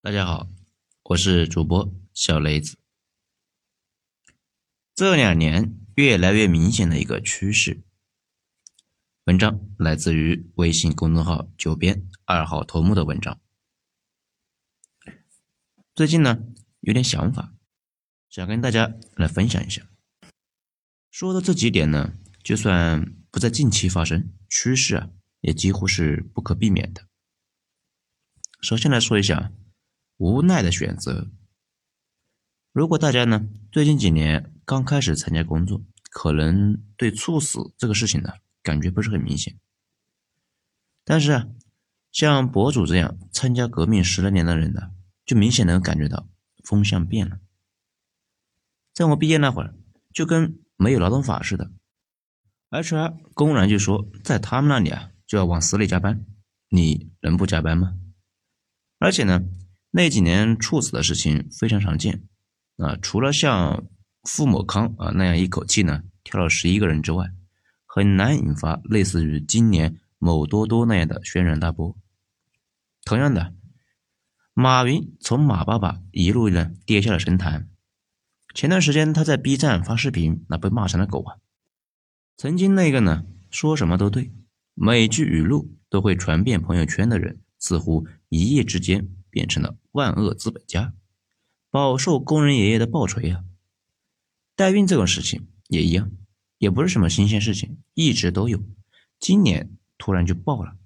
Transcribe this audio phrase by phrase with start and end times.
[0.00, 0.48] 大家好，
[1.02, 2.78] 我是主播小雷子。
[4.94, 7.82] 这两年越来越明显的一个趋势，
[9.24, 13.40] 文章来自于微信公众号“九编二号头目”的文章。
[15.96, 16.44] 最近呢，
[16.78, 17.52] 有点想法，
[18.28, 19.82] 想跟大家来分享一下。
[21.10, 25.10] 说的这几点呢，就算不在近期发生，趋势啊，
[25.40, 27.08] 也几乎是不可避免的。
[28.62, 29.52] 首先来说一下。
[30.18, 31.30] 无奈的选择。
[32.72, 38.30] 如果大家呢最近几年刚开始参加工作，可能对猝死这个事情呢
[38.62, 39.58] 感觉不是很明显。
[41.04, 41.48] 但是啊，
[42.12, 44.90] 像博主这样参加革命十来年的人呢，
[45.24, 46.28] 就明显能感觉到
[46.64, 47.38] 风向变了。
[48.92, 49.74] 在我毕业那会儿，
[50.12, 51.70] 就跟没有劳动法似的
[52.70, 56.26] ，HR 公然就说在他们那里啊就要往死里加班，
[56.68, 57.96] 你能不加班吗？
[58.98, 59.48] 而且呢。
[59.98, 62.22] 那几年猝死的事情非常常见，
[62.76, 63.88] 啊，除了像
[64.22, 67.26] 傅某康啊那样一口气呢跳了十一个人之外，
[67.84, 71.96] 很难引发类似于今年某多多那样的轩然大波。
[73.04, 73.52] 同样的，
[74.54, 77.68] 马云从马爸爸一路呢跌下了神坛，
[78.54, 81.38] 前段时间他在 B 站发视频，那被骂成了狗啊。
[82.36, 84.30] 曾经那个呢说什么都对，
[84.74, 89.08] 每句语录都会传遍朋友圈的人，似乎一夜之间。
[89.38, 90.92] 变成了万恶资本家，
[91.70, 93.44] 饱受工人爷爷的暴锤啊！
[94.56, 96.10] 代孕这种事情也一样，
[96.58, 98.60] 也不是什么新鲜事情，一直都有，
[99.20, 100.76] 今年突然就爆了。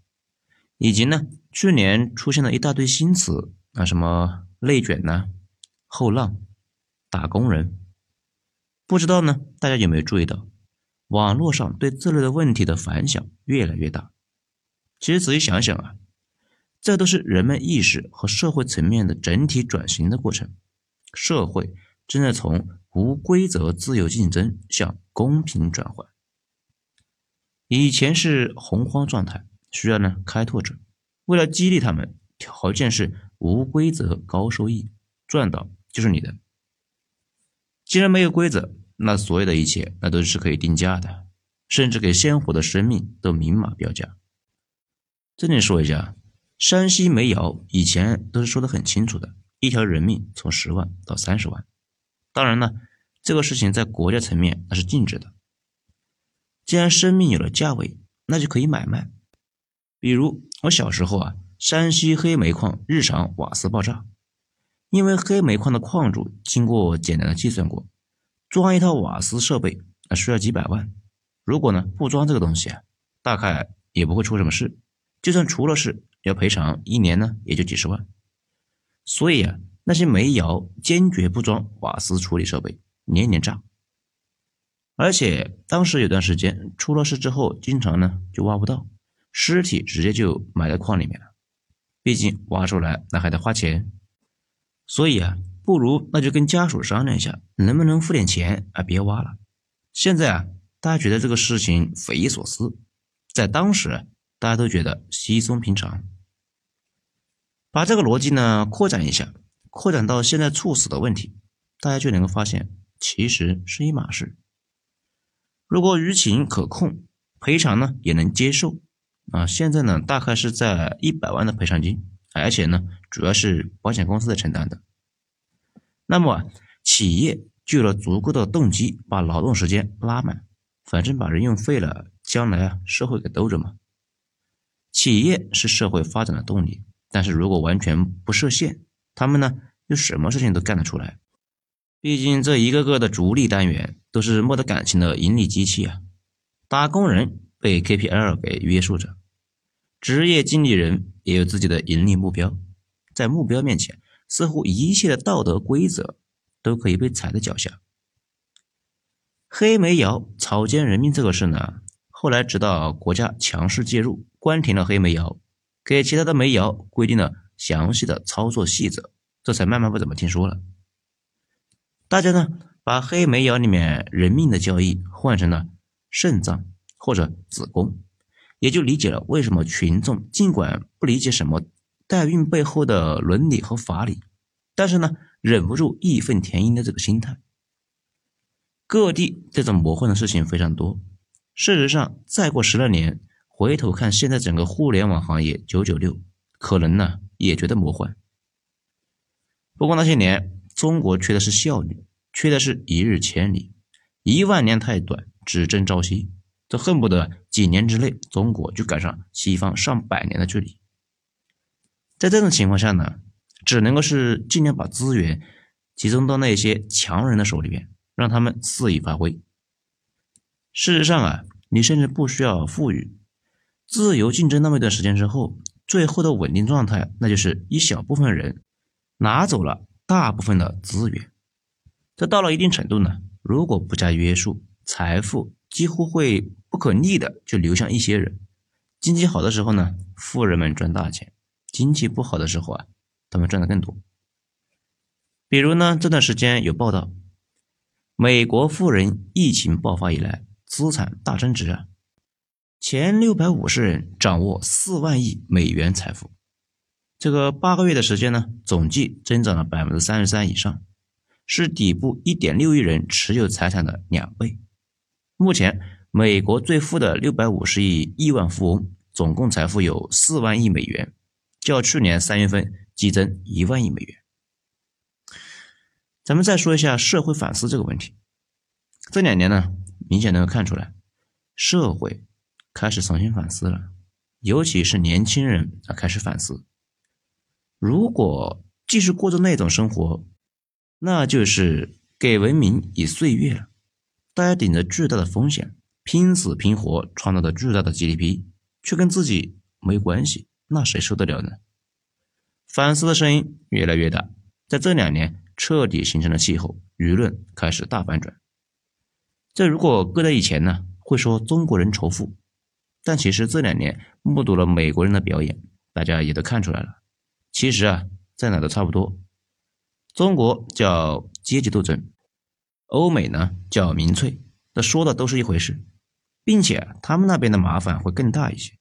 [0.77, 5.31] 以及呢，去年出现了一大堆新词啊，什么内卷呐、
[5.87, 6.37] 后浪、
[7.09, 7.79] 打工人，
[8.87, 10.47] 不知道呢，大家有没有注意到，
[11.07, 14.11] 网络上对这类的问题的反响越来越大？
[15.01, 15.95] 其实仔细想想啊。
[16.83, 20.53] 这都是人们意识和社会层面的整体转型的过程，
[21.15, 21.73] 社会
[22.09, 26.09] 正在从无规则自由竞争向公平转换。
[27.69, 30.77] 以前是洪荒状态，需要呢开拓者，
[31.27, 34.91] 为了激励他们，条件是无规则高收益，
[35.29, 36.35] 赚到就是你的。
[37.85, 41.29] 既然没有规则，那所有的一切那都是可以定价的，
[41.69, 44.17] 甚至给鲜活的生命都明码标价。
[45.37, 46.17] 这里说一下。
[46.63, 51.67] 山西煤窑以前都是说的很清楚的，一条人命从十万到三十万。
[52.33, 52.71] 当然呢，
[53.21, 55.33] 这个事情在国家层面那是禁止的。
[56.65, 59.11] 既然生命有了价位，那就可以买卖。
[59.99, 64.05] 比如我小时候啊，山西黑煤矿日常瓦斯爆炸，
[64.91, 67.89] 因为黑煤矿的矿主经过简单的计算过，
[68.49, 70.95] 装一套瓦斯设备那需要几百万。
[71.45, 72.83] 如果呢不装这个东西啊，
[73.21, 74.79] 大概也不会出什么事。
[75.21, 78.07] 就算出了事，要赔偿一年呢，也就几十万。
[79.05, 83.63] 所以啊，那些煤窑坚决不装瓦斯处理设备，年年炸。
[84.95, 88.87] 而且当时有段时间出了事之后，经常呢就挖不到
[89.33, 91.35] 尸体，直接就埋在矿里面了。
[92.03, 93.91] 毕竟挖出来那还得花钱，
[94.87, 99.37] 所以啊，不如那就跟家属商量一下，能不能付点钱啊，别挖了。
[99.93, 100.47] 现在啊，
[100.81, 102.79] 大家觉得这个事情匪夷所思，
[103.35, 104.07] 在当时。
[104.43, 106.03] 大家都觉得稀松平常。
[107.71, 109.33] 把这个逻辑呢扩展一下，
[109.71, 111.37] 扩展到现在猝死的问题，
[111.79, 114.37] 大家就能够发现，其实是一码事。
[115.69, 117.05] 如果舆情可控，
[117.39, 118.81] 赔偿呢也能接受
[119.31, 119.47] 啊。
[119.47, 122.05] 现在呢大概是在一百万的赔偿金，
[122.35, 124.83] 而且呢主要是保险公司在承担的。
[126.07, 126.51] 那么
[126.83, 130.45] 企业就有了足够的动机把劳动时间拉满，
[130.85, 133.77] 反正把人用废了，将来啊社会给兜着嘛。
[134.93, 138.81] 企业是社会发展的动力，但是如果完全不设限，
[139.15, 139.55] 他们呢
[139.87, 141.19] 又什么事情都干得出来。
[142.01, 146.01] 毕竟这一个个的逐利单元都是没得感情的盈利机器啊。
[146.69, 149.17] 打工人被 KPL 给约束着，
[150.01, 152.57] 职业经理人也有自己的盈利目标，
[153.15, 156.17] 在目标面前，似乎一切的道德规则
[156.63, 157.81] 都可以被踩在脚下。
[159.49, 161.83] 黑煤窑草菅人命这个事呢？
[162.09, 165.39] 后来，直到国家强势介入，关停了黑煤窑，
[165.85, 169.13] 给其他的煤窑规定了详细的操作细则，
[169.45, 170.61] 这才慢慢不怎么听说了。
[172.09, 172.49] 大家呢，
[172.83, 175.69] 把黑煤窑里面人命的交易换成了
[176.11, 176.65] 肾脏
[176.97, 178.01] 或者子宫，
[178.59, 181.63] 也就理解了为什么群众尽管不理解什么
[182.09, 184.19] 代孕背后的伦理和法理，
[184.75, 187.39] 但是呢，忍不住义愤填膺的这个心态。
[188.89, 190.99] 各地这种魔幻的事情非常多。
[191.55, 193.21] 事实上，再过十来年，
[193.55, 196.19] 回头看现在整个互联网行业九九六，
[196.59, 198.17] 可能呢也觉得魔幻。
[199.77, 203.73] 不过那些年，中国缺的是效率，缺的是一日千里。
[204.23, 206.31] 一万年太短，只争朝夕。
[206.69, 210.79] 这恨不得几年之内，中国就赶上西方上百年的距离。
[212.17, 213.21] 在这种情况下呢，
[213.67, 215.43] 只能够是尽量把资源
[215.95, 219.41] 集中到那些强人的手里边，让他们肆意发挥。
[220.73, 223.15] 事实上啊，你甚至不需要富裕，
[223.93, 228.63] 自由竞争那么一段时间之后，最后的稳定状态，那就是一小部分人
[229.19, 231.31] 拿走了大部分的资源。
[232.17, 233.21] 这到了一定程度呢。
[233.43, 238.41] 如果不加约束，财富几乎会不可逆的就流向一些人。
[238.99, 241.29] 经济好的时候呢，富人们赚大钱；
[241.71, 242.87] 经济不好的时候啊，
[243.29, 243.99] 他们赚的更多。
[245.51, 247.11] 比如呢，这段时间有报道，
[248.17, 251.89] 美国富人疫情爆发以来资产大增值啊，
[252.83, 256.33] 前六百五十人掌握四万亿美元财富，
[257.17, 260.83] 这个八个月的时间呢，总计增长了百分之三十三以上。
[261.47, 264.59] 是底部一点六亿人持有财产的两倍。
[265.37, 265.81] 目前，
[266.11, 271.15] 美国最富的六百五十亿亿万富翁总共财富有四万亿美元，
[271.61, 274.19] 较去年三月份激增一万亿美元。
[276.25, 278.17] 咱们再说一下社会反思这个问题。
[279.13, 279.73] 这两年呢，
[280.11, 280.93] 明显能够看出来，
[281.55, 282.25] 社会
[282.75, 283.91] 开始重新反思了，
[284.41, 286.65] 尤其是年轻人啊开始反思：
[287.79, 290.25] 如果继续过着那种生活。
[291.05, 293.67] 那就是给文明以岁月了，
[294.35, 295.75] 大家顶着巨大的风险，
[296.05, 298.45] 拼死拼活创造的巨大的 GDP，
[298.85, 301.51] 却跟自己没关系，那谁受得了呢？
[302.69, 304.29] 反思的声音越来越大，
[304.69, 308.37] 在这两年彻底形成了气候，舆论开始大反转。
[309.53, 312.37] 这如果搁在以前呢，会说中国人仇富，
[313.05, 315.61] 但其实这两年目睹了美国人的表演，
[315.93, 317.03] 大家也都看出来了，
[317.51, 318.05] 其实啊，
[318.37, 319.19] 在哪都差不多。
[320.15, 322.11] 中国叫阶级斗争，
[322.87, 324.41] 欧美呢叫民粹，
[324.75, 325.85] 这说的都是一回事，
[326.45, 328.79] 并且他们那边的麻烦会更大一些。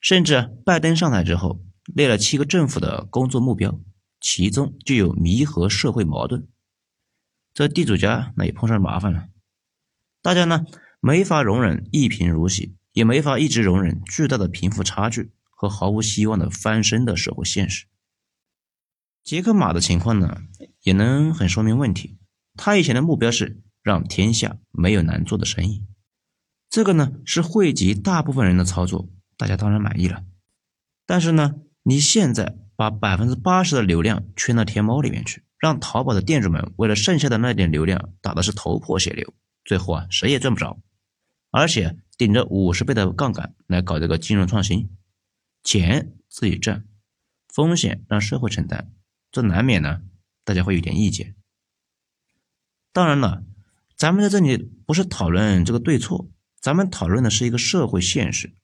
[0.00, 3.80] 甚至拜登上台之后列了七个政府的工作目标，
[4.20, 6.46] 其中就有弥合社会矛盾。
[7.54, 9.28] 这地主家那也碰上麻烦了，
[10.20, 10.66] 大家呢
[11.00, 17.86] 没法容忍一贫如洗，也没法一直容忍巨大的贫富差距和毫无希望的翻身的社会现实。
[19.22, 20.42] 杰克马的情况呢，
[20.82, 22.18] 也能很说明问题。
[22.56, 25.86] 他以前的目标是让天下没有难做的生意，
[26.68, 30.24] 这个呢是惠及大部分人的操作，大家当然满意了。
[31.06, 31.54] 但是呢，
[31.84, 39.32] 你现在把百分之八十的流量圈到天猫里面去，让淘宝的店主们为了剩下的那点流量打的是头破血流，
[39.64, 40.80] 最后啊谁也赚不着，
[41.50, 44.90] 而且顶着五十倍的杠杆来搞这个金融创新，
[45.62, 46.84] 钱自己挣，
[47.48, 48.92] 风险让社会承担。
[49.30, 50.02] 这难免呢，
[50.44, 51.34] 大家会有点意见。
[52.92, 53.44] 当然了，
[53.96, 54.56] 咱们在这里
[54.86, 56.28] 不是讨论这个对错，
[56.60, 58.54] 咱们讨论的是一个社会现实。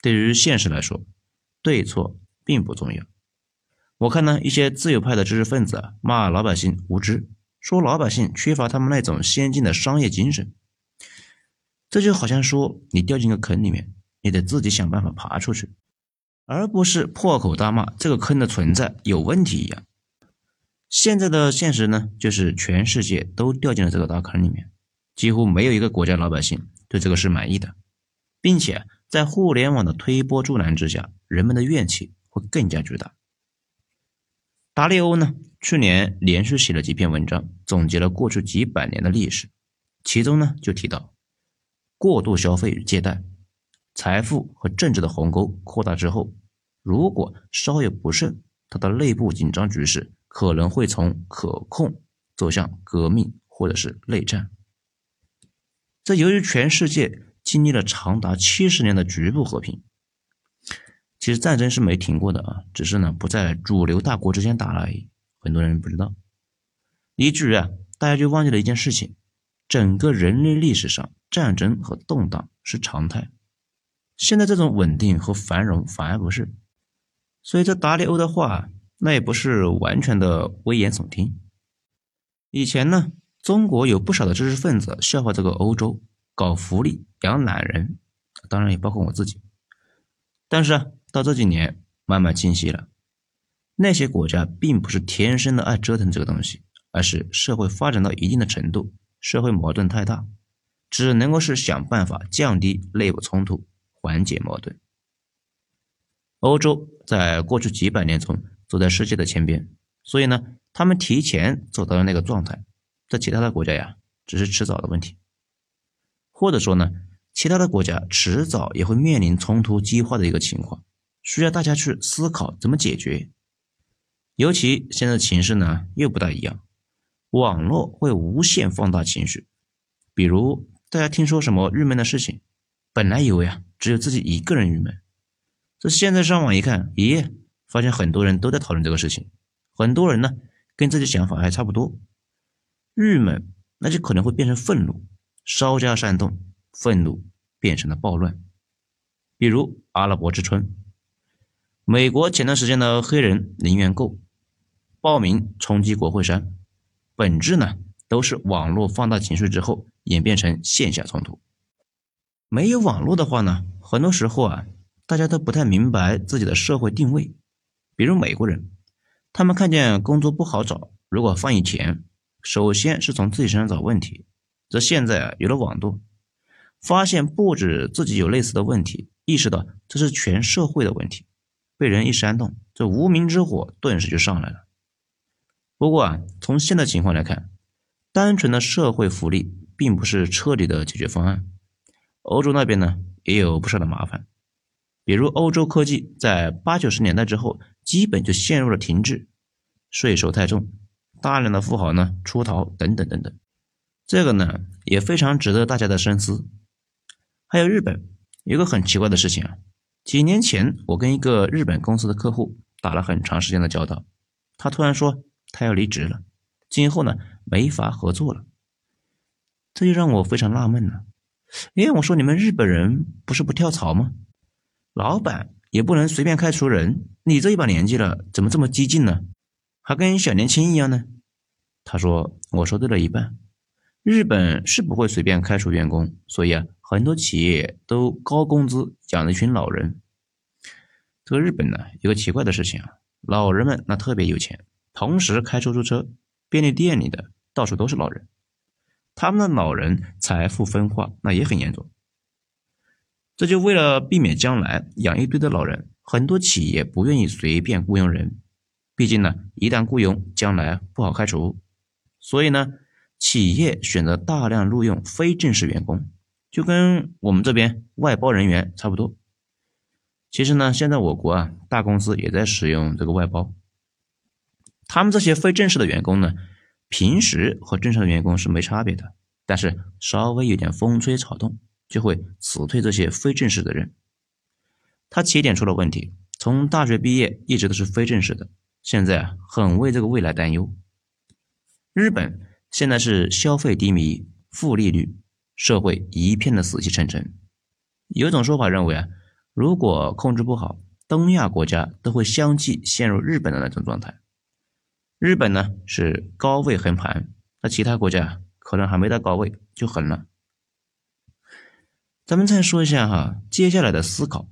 [0.00, 1.04] 对于现实来说，
[1.62, 3.04] 对错并不重要。
[3.98, 10.54] 我看呢，一些自由派的知识分子骂老百姓无知，说老百姓缺乏他们那种先进的商业精神。
[11.90, 15.70] 这就好像说你掉进个坑里面，你得自己想办法爬出去，
[16.44, 19.84] 而不是破口大骂这个坑的存在有问题一样。
[20.88, 24.70] 现在的现实呢，就是全世界都掉进了这个大坑里面，
[25.14, 27.74] 几乎没有一个国家老百姓对这个是满意的，
[28.40, 33.14] 并且在互联网的推波助澜之下，人们的怨气会更加巨大。
[34.72, 39.50] 达利欧呢，去年连续写了几篇文章，总结了过去几百年的历史，
[40.04, 41.12] 其中呢就提到，
[41.98, 43.22] 过度消费与借贷，
[43.94, 46.32] 财富和政治的鸿沟扩大之后，
[46.82, 50.14] 如果稍有不慎，它的内部紧张局势。
[50.30, 52.02] 可能会从可控
[52.36, 54.50] 走向革命或者是内战。
[56.04, 59.82] 这由于全世界经历了长达七十年的局部和平，
[61.18, 65.08] 其实战争是没停过的啊，只是呢不在主流大国之间打了而已。
[65.40, 66.14] 很多人不知道，
[67.16, 69.16] 以至于啊大家就忘记了一件事情：
[69.66, 73.30] 整个人类历史上战争和动荡是常态。
[74.16, 76.54] 现在这种稳定和繁荣反而不是。
[77.42, 78.70] 所以这达里欧的话。
[79.00, 81.38] 那也不是完全的危言耸听。
[82.50, 86.02] 以前呢，中国有不少的知识分子笑话这个欧洲
[86.34, 88.00] 搞福利养懒人，
[88.48, 89.40] 当然也包括我自己。
[90.48, 92.88] 但是啊，到这几年慢慢清晰了，
[93.76, 100.26] 那些国家并不是天生的爱折腾这个东西，而是社会发展到一定的程度，社会矛盾太大，
[100.90, 104.78] 只能够是想办法降低内部冲突，缓解矛盾。
[106.40, 108.42] 欧洲在过去几百年中。
[108.68, 109.66] 走在世界的前边，
[110.02, 110.42] 所以呢，
[110.74, 112.62] 他们提前走到了那个状态，
[113.08, 115.16] 在其他的国家呀，只是迟早的问题。
[116.32, 116.90] 或者说呢，
[117.32, 120.84] 其他的国家迟早也会面临冲突激化的一个情况，
[121.22, 123.30] 需要大家去思考怎么解决。
[124.36, 126.60] 尤其现在情势呢又不大一样，
[127.30, 129.46] 网络会无限放大情绪。
[130.12, 132.40] 比如大家听说什么郁闷的事情，
[132.94, 135.02] 本来以为啊只有自己一个人郁闷，
[135.78, 137.30] 这现在上网一看，咦，
[137.66, 139.28] 发现很多人都在讨论这个事情，
[139.74, 140.38] 很多人呢
[140.76, 141.94] 跟自己想法还差不多。
[142.94, 145.04] 郁闷那就可能会变成愤怒，
[145.44, 146.40] 稍加煽动，
[146.72, 147.22] 愤怒
[147.60, 148.40] 变成了暴乱。
[149.36, 150.74] 比如阿拉伯之春，
[151.84, 154.18] 美国前段时间的黑人零元购。
[155.02, 156.50] 报名冲击国会山，
[157.14, 157.76] 本质呢
[158.08, 161.40] 都是网络放大情绪之后演变成线下冲突。
[162.48, 164.66] 没有网络的话呢，很多时候啊，
[165.06, 167.34] 大家都不太明白自己的社会定位。
[167.94, 168.70] 比如美国人，
[169.32, 172.04] 他们看见工作不好找，如果放以前，
[172.42, 174.24] 首先是从自己身上找问题。
[174.68, 176.00] 这现在啊，有了网络，
[176.80, 181.26] 发现不止自己有类似的问题，意识到这是全社会的问题，
[181.76, 184.66] 被人一煽动，这无名之火顿时就上来了。
[185.76, 187.50] 不过啊，从现在情况来看，
[188.12, 191.46] 单纯的社会福利并不是彻底的解决方案。
[192.20, 194.26] 欧洲那边呢，也有不少的麻烦，
[195.04, 199.28] 比如欧洲科技在八九十年代之后，基本就陷入了停滞，
[199.88, 200.68] 税收太重，
[201.22, 203.32] 大量的富豪呢出逃等等等等。
[204.04, 206.46] 这个呢也非常值得大家的深思。
[207.46, 208.02] 还有日本，
[208.42, 209.56] 有个很奇怪的事情啊，
[210.02, 214.04] 几年前我跟一个日本公司的客户打了很长时间的交道，
[214.56, 215.22] 他突然说。
[215.50, 216.20] 他要离职了，
[216.68, 217.16] 今后呢
[217.46, 218.44] 没法合作了，
[219.78, 221.04] 这就让我非常纳闷了。
[221.76, 224.10] 哎，我说你们日本人不是不跳槽吗？
[224.92, 229.20] 老板也不能随便开除人，你这一把年纪了，怎么这么激进呢？
[229.80, 231.04] 还跟小年轻一样呢？
[231.84, 233.38] 他说：“我说对了一半，
[234.02, 240.00] 日本是不会随便开除员工，所以啊，很多企业都高工资养了一群老人。
[241.24, 246.08] 这个日本呢，有个奇怪的事情啊，老人们那特别有钱。”同时开出租车，
[246.48, 248.26] 便利店里的到处都是老人，
[249.20, 251.90] 他们的老人财富分化那也很严重。
[253.36, 258.38] 这就为了避免将来养一堆的老人，很多企业不愿意随便雇佣人，
[258.94, 261.58] 毕竟呢，一旦雇佣，将来不好开除。
[262.20, 262.74] 所以呢，
[263.18, 266.08] 企业选择大量录用非正式员工，
[266.48, 269.16] 就跟我们这边外包人员差不多。
[270.30, 273.52] 其实呢，现在我国啊，大公司也在使用这个外包。
[274.86, 276.34] 他们这些非正式的员工呢，
[276.88, 279.14] 平时和正式的员工是没差别的，
[279.46, 283.94] 但是稍微有点风吹草动，就会辞退这些非正式的人。
[285.10, 288.48] 他起点出了问题，从大学毕业一直都是非正式的，
[288.82, 290.74] 现在很为这个未来担忧。
[291.92, 292.40] 日本
[292.70, 295.16] 现在是消费低迷、负利率，
[295.56, 297.34] 社会一片的死气沉沉。
[298.08, 299.08] 有种说法认为啊，
[299.52, 304.20] 如果控制不好，东亚国家都会相继陷入日本的那种状态。
[305.18, 310.26] 日本呢是高位横盘，那其他国家可能还没到高位就狠了。
[312.24, 314.48] 咱们再说一下哈，接下来的思考，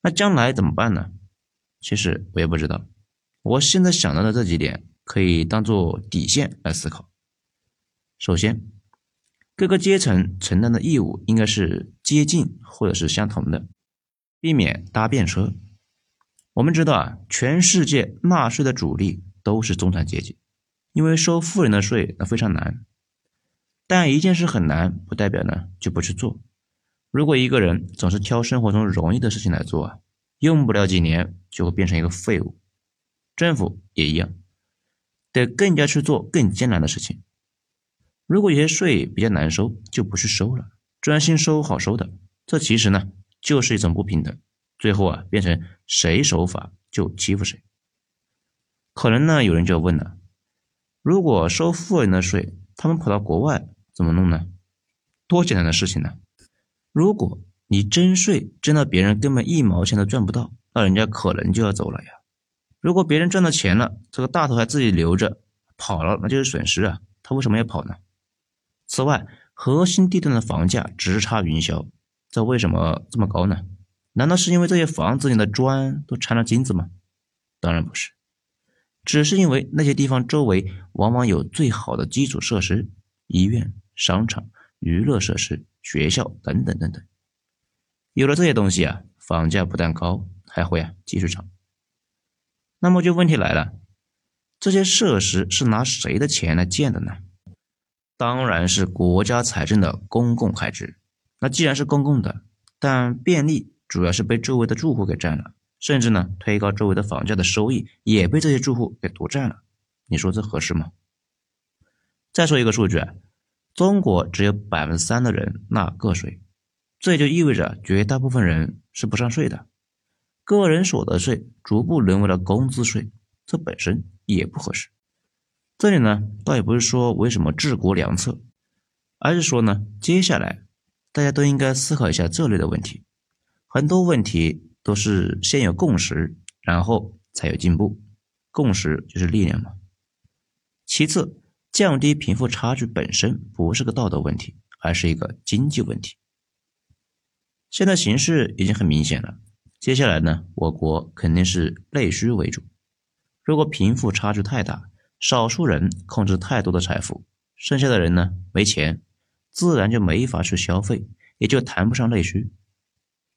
[0.00, 1.10] 那将来怎么办呢？
[1.80, 2.86] 其实我也不知道，
[3.42, 7.10] 我现在想到的这几点可以当做底线来思考。
[8.18, 8.62] 首先，
[9.54, 13.66] 各个阶层承担的义务应该是接近或者是相同的，
[14.40, 15.52] 避免搭便车。
[16.54, 19.22] 我们知道啊，全世界纳税的主力。
[19.42, 20.38] 都是中产阶级，
[20.92, 22.84] 因为收富人的税那非常难，
[23.86, 26.40] 但一件事很难，不代表呢就不去做。
[27.10, 29.98] 如果一个人总是挑生活中容易的事情来做啊，
[30.38, 32.58] 用不了几年就会变成一个废物。
[33.36, 34.32] 政府也一样，
[35.32, 37.22] 得更加去做更艰难的事情。
[38.26, 40.70] 如果有些税比较难收，就不去收了，
[41.00, 42.10] 专心收好收的。
[42.46, 44.38] 这其实呢就是一种不平等，
[44.78, 47.62] 最后啊变成谁守法就欺负谁。
[48.94, 50.16] 可能呢，有人就要问了：
[51.02, 54.46] 如果收富人的税，他们跑到国外怎么弄呢？
[55.26, 56.14] 多简单的事情呢！
[56.92, 62.10] 如果你征税征到别人根本一毛钱都赚不到，那人家可能就要走了呀。
[62.80, 65.40] 如果别人赚到钱了，这个大头还自己留着，
[65.78, 67.00] 跑了那就是损失啊！
[67.22, 67.94] 他为什么要跑呢？
[68.86, 71.88] 此外，核心地段的房价直插云霄，
[72.28, 73.64] 这为什么这么高呢？
[74.12, 76.90] 难道是因为这些房子里的砖都掺了金子吗？
[77.58, 78.12] 当然不是。
[79.04, 82.88] 只是因为那些地方周围往往有最好的基础设施，
[83.26, 87.02] 医院、商场、娱乐设施、学校等等等等。
[88.12, 91.48] 有了这些东西啊，房价不但高，还会啊继续涨。
[92.78, 93.72] 那么就问题来了，
[94.60, 97.18] 这些设施是拿谁的钱来建的呢？
[98.16, 100.98] 当然是国家财政的公共开支。
[101.40, 102.44] 那既然是公共的，
[102.78, 109.64] 但便利主要是被周围的住户给占了，甚至呢推高周围的房价的收益也被这些住户给独占了。
[110.06, 110.92] 你说这合适吗？
[112.32, 113.14] 再说一个数据啊，
[113.74, 116.40] 中国只有百分之三的人纳个税，
[117.00, 119.66] 这也就意味着绝大部分人是不上税的。
[120.44, 123.10] 个人所得税逐步沦为了工资税，
[123.44, 124.90] 这本身也不合适。
[125.76, 128.40] 这里呢，倒也不是说为什么治国良策，
[129.18, 130.62] 而是说呢，接下来
[131.10, 133.02] 大家都应该思考一下这类的问题。
[133.66, 138.00] 很多问题都是先有共识，然后才有进步。
[138.50, 139.72] 共识就是力量嘛。
[140.84, 146.16] 其次，降低贫富差距本身不是个道德问题，而是一个经济问题。
[147.70, 149.38] 现在形势已经很明显了，
[149.80, 152.62] 接下来呢，我国肯定是内需为主。
[153.42, 157.24] 如果贫富差距太大，少数人控制太多的财富，
[157.56, 159.00] 剩下的人呢没钱，
[159.50, 161.08] 自然就没法去消费，
[161.38, 162.52] 也就谈不上内需。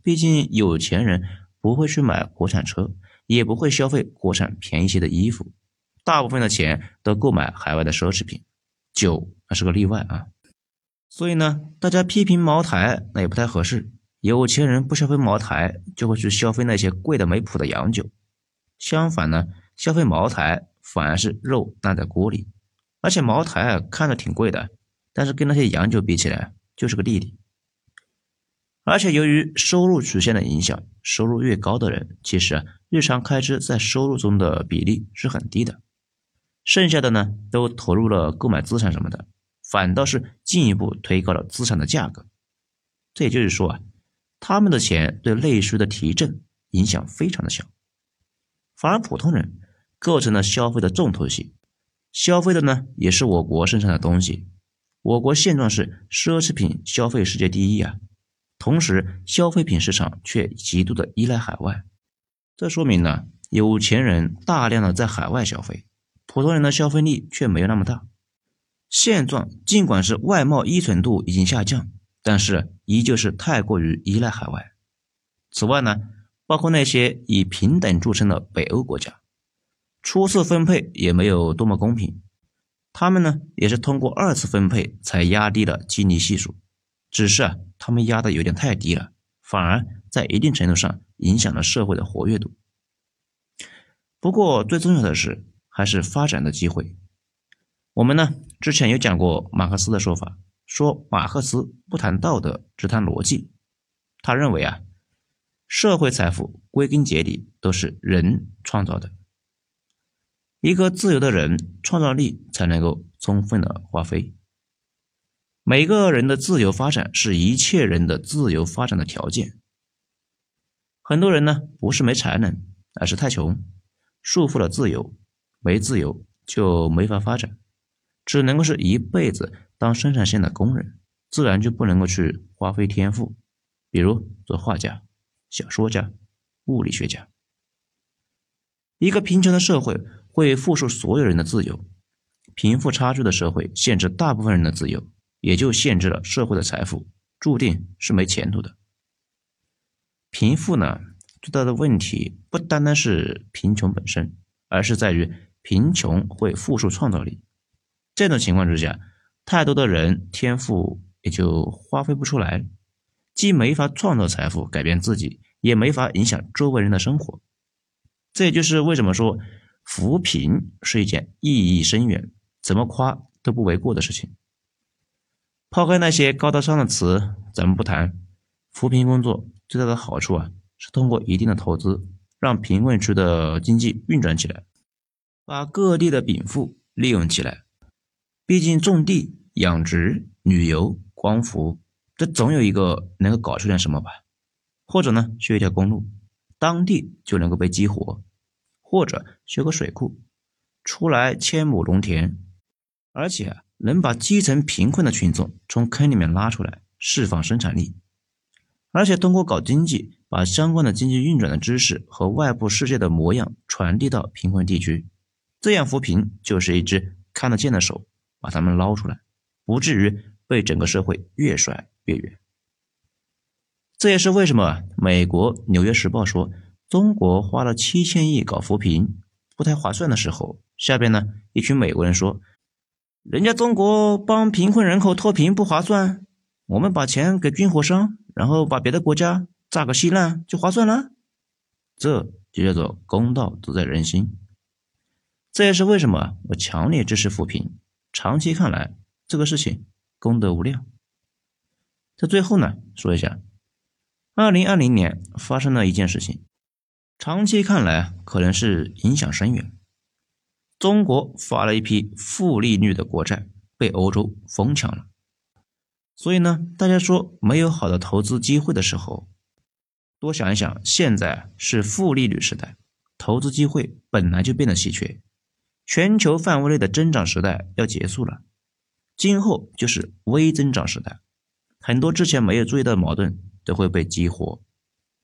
[0.05, 1.23] 毕竟有钱人
[1.59, 2.91] 不会去买国产车，
[3.25, 5.51] 也不会消费国产便宜些的衣服，
[6.03, 8.43] 大部分的钱都购买海外的奢侈品，
[8.93, 10.27] 酒那是个例外啊。
[11.09, 13.91] 所以呢，大家批评茅台那也不太合适。
[14.19, 18.09] 有钱人不消费茅台，就会去消费那些贵的没谱的洋酒。
[18.77, 20.67] 相反呢，消费茅台。
[20.87, 22.47] 反而是肉烂在锅里，
[23.01, 24.69] 而且茅台啊看着挺贵的，
[25.13, 27.39] 但是跟那些洋酒比起来就是个弟弟。
[28.85, 35.81] 而且由于收入曲线的影响，收入越高的人，其实日常开支在收入中的比例是很低的，
[36.63, 39.27] 剩下的呢都投入了购买资产什么的，
[39.61, 42.25] 反倒是进一步推高了资产的价格。
[43.13, 43.79] 这也就是说啊，
[44.39, 47.65] 他们的钱对内需的提振影响非常的小，
[48.77, 49.59] 反而普通人。
[49.97, 51.55] 构成了消费的重头戏，
[52.11, 54.45] 消费的呢也是我国生产的东西。
[55.01, 57.95] 我国现状是奢侈品消费世界第一啊，
[58.57, 61.83] 同时消费品市场却极度的依赖海外，
[62.55, 65.85] 这说明呢有钱人大量的在海外消费，
[66.25, 68.05] 普通人的消费力却没有那么大。
[68.89, 71.89] 现状尽管是外贸依存度已经下降，
[72.23, 74.71] 但是依旧是太过于依赖海外。
[75.51, 75.97] 此外呢，
[76.45, 79.21] 包括那些以平等著称的北欧国家。
[80.01, 82.21] 初次分配也没有多么公平，
[82.93, 86.55] 他们呢也是通过二次分配才压低了基尼系数，
[87.09, 89.11] 只是啊他们压的有点太低了，
[89.43, 92.57] 反而在一定程度上影响了社会的活跃度。
[94.19, 96.97] 不过最重要的是还是发展的机会。
[97.93, 103.51] 我们呢之前有讲过马克思的说法，说马克思不谈道德，只谈逻辑。
[104.23, 104.81] 他认为啊，
[105.67, 109.11] 社会财富归根结底都是人创造的。
[110.59, 114.34] 一个自由的人，创造力才能够充分的发挥。
[115.67, 119.59] 每个人的自由发展是一切人的自由发展的条件。
[121.01, 123.57] 很多人呢，不是没才能，而是太穷，
[124.21, 125.15] 束缚了自由，
[125.61, 127.57] 没自由就没法发展，
[128.23, 130.99] 只能够是一辈子当生产线的工人，
[131.31, 133.35] 自然就不能够去发挥天赋，
[133.89, 135.01] 比如做画家、
[135.49, 136.11] 小说家、
[136.65, 137.27] 物理学家。
[138.99, 139.99] 一个贫穷的社会。
[140.35, 141.87] 会复述所有人的自由，
[142.55, 145.09] 贫富差距的社会限制大部分人的自由，
[145.45, 147.05] 也就限制了社会的财富，
[147.39, 148.77] 注定是没前途的。
[150.31, 150.99] 贫富呢，
[151.39, 154.35] 最大的问题不单单是贫穷本身，
[154.69, 155.31] 而是在于
[155.61, 157.43] 贫穷会复述创造力。
[158.15, 158.99] 这种情况之下，
[159.45, 162.65] 太多的人天赋也就发挥不出来，
[163.35, 167.39] 既没法创造财富改变自己，也没法影响周围人的生活。
[168.33, 169.37] 这也就是为什么说。
[169.83, 172.31] 扶贫是一件意义深远、
[172.63, 174.35] 怎么夸都不为过的事情。
[175.75, 178.17] 抛开那些高大上的词，咱们不谈。
[178.71, 182.07] 扶贫工作最大的好处啊，是通过一定的投资，
[182.39, 184.63] 让贫困区的经济运转起来，
[185.43, 187.65] 把各地的禀赋利用起来。
[188.45, 191.77] 毕竟种地、养殖、旅游、光伏，
[192.15, 194.23] 这总有一个能够搞出点什么吧？
[194.85, 196.07] 或者呢，修一条公路，
[196.57, 198.23] 当地就能够被激活。
[198.81, 200.17] 或者修个水库，
[200.85, 202.39] 出来千亩农田，
[203.11, 207.95] 而且能把基层贫困的群众从坑里面拉出来，释放生产力，
[208.91, 215.07] 而且通过搞经济，把相关的经济运转的知识和外部世界的模样传递到贫困地区，
[215.59, 218.05] 这样扶贫就是一只看得见的手，
[218.39, 219.19] 把他们捞出来，
[219.65, 222.37] 不至于被整个社会越甩越远。
[223.97, 226.51] 这也是为什么美国《纽约时报》说。
[226.87, 229.17] 中国花了七千亿搞扶贫，
[229.57, 232.39] 不太划算的时候，下边呢一群美国人说，
[233.27, 236.23] 人家中国帮贫困人口脱贫不划算，
[236.67, 241.09] 我们把钱给军火商，然后把别的国家炸个稀烂就划算了。
[241.97, 244.37] 这就叫做公道自在人心。
[245.51, 247.79] 这也是为什么我强烈支持扶贫。
[248.13, 248.93] 长期看来，
[249.25, 249.85] 这个事情
[250.19, 250.85] 功德无量。
[252.15, 253.39] 在最后呢，说一下，
[254.35, 256.43] 二零二零年发生了一件事情。
[257.17, 259.73] 长期看来，可能是影响深远。
[260.77, 265.07] 中国发了一批负利率的国债，被欧洲疯抢了。
[266.15, 269.29] 所以呢，大家说没有好的投资机会的时候，
[270.19, 272.77] 多想一想，现在是负利率时代，
[273.17, 275.21] 投资机会本来就变得稀缺，
[275.85, 278.41] 全球范围内的增长时代要结束了，
[279.17, 281.19] 今后就是微增长时代，
[281.79, 284.61] 很多之前没有注意到的矛盾都会被激活，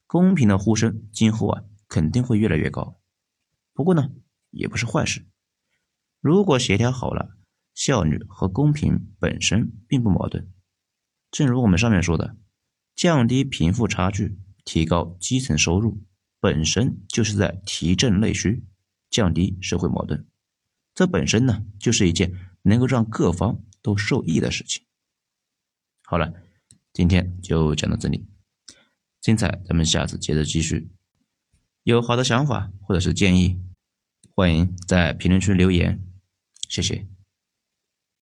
[0.07, 1.63] 公平的呼声今后啊。
[1.91, 3.01] 肯定会越来越高，
[3.73, 4.11] 不过呢，
[4.49, 5.25] 也不是坏事。
[6.21, 7.35] 如果协调好了，
[7.73, 10.51] 效率和公平本身并不矛盾。
[11.31, 12.37] 正如我们上面说的，
[12.95, 16.03] 降低贫富差距、提高基层收入，
[16.39, 18.63] 本身就是在提振内需、
[19.09, 20.27] 降低社会矛盾。
[20.93, 22.31] 这本身呢，就是一件
[22.61, 24.85] 能够让各方都受益的事情。
[26.03, 26.33] 好了，
[26.93, 28.27] 今天就讲到这里，
[29.19, 30.91] 精彩咱们下次接着继续。
[31.81, 33.59] 有好的想法或者是建议，
[34.35, 35.99] 欢迎在评论区留言，
[36.71, 37.10] 谢谢。